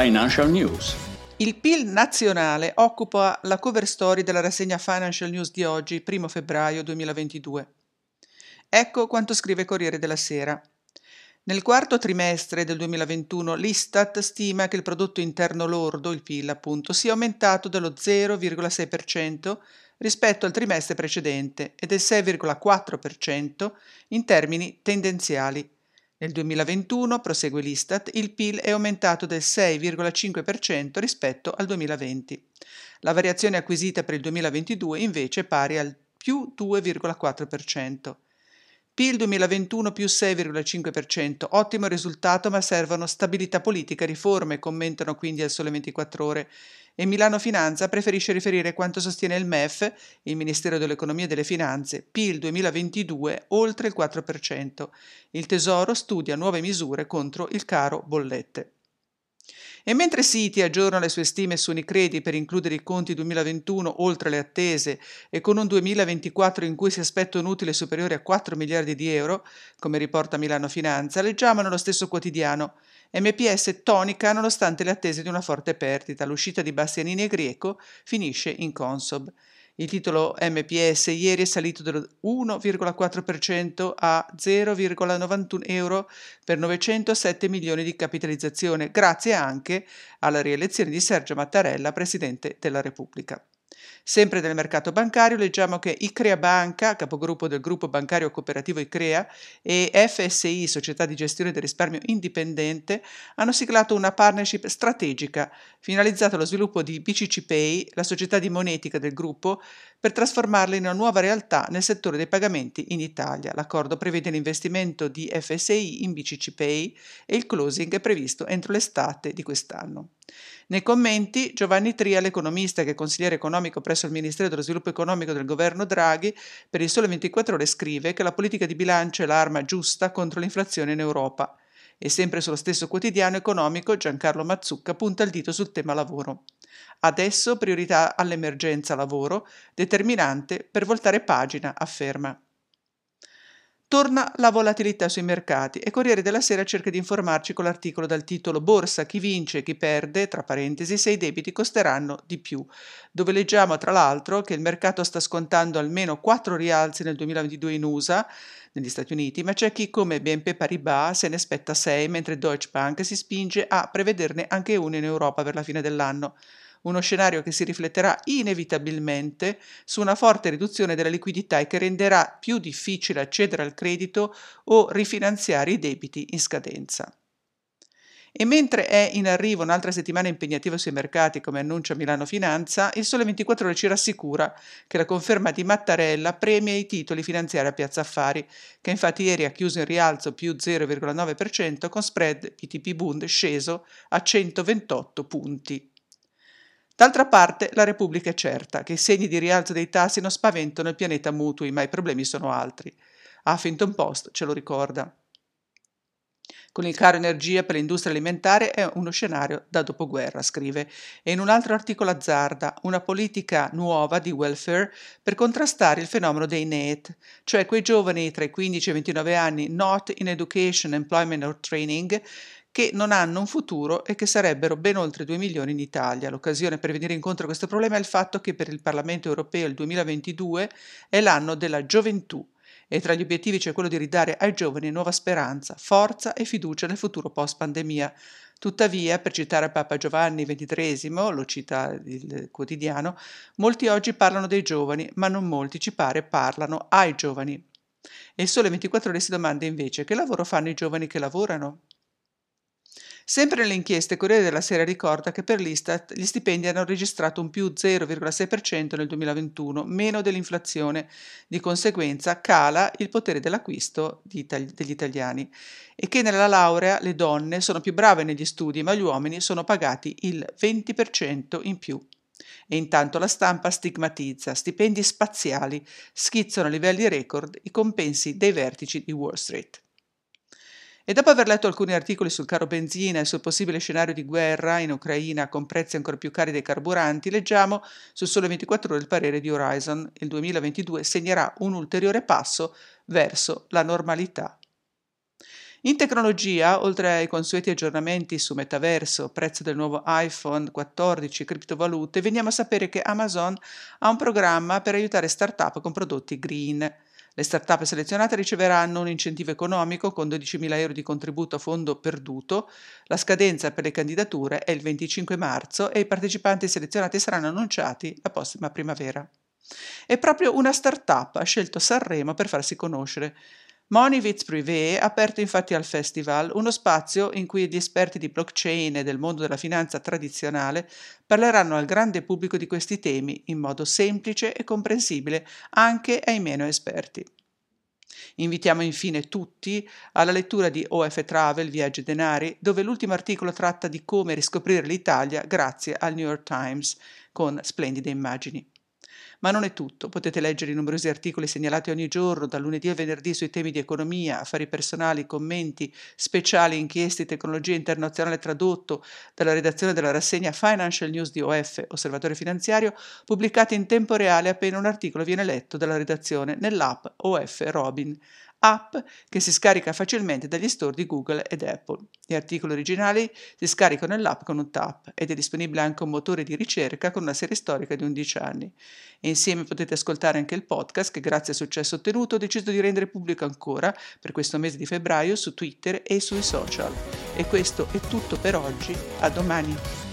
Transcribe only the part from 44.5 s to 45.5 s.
commentano quindi al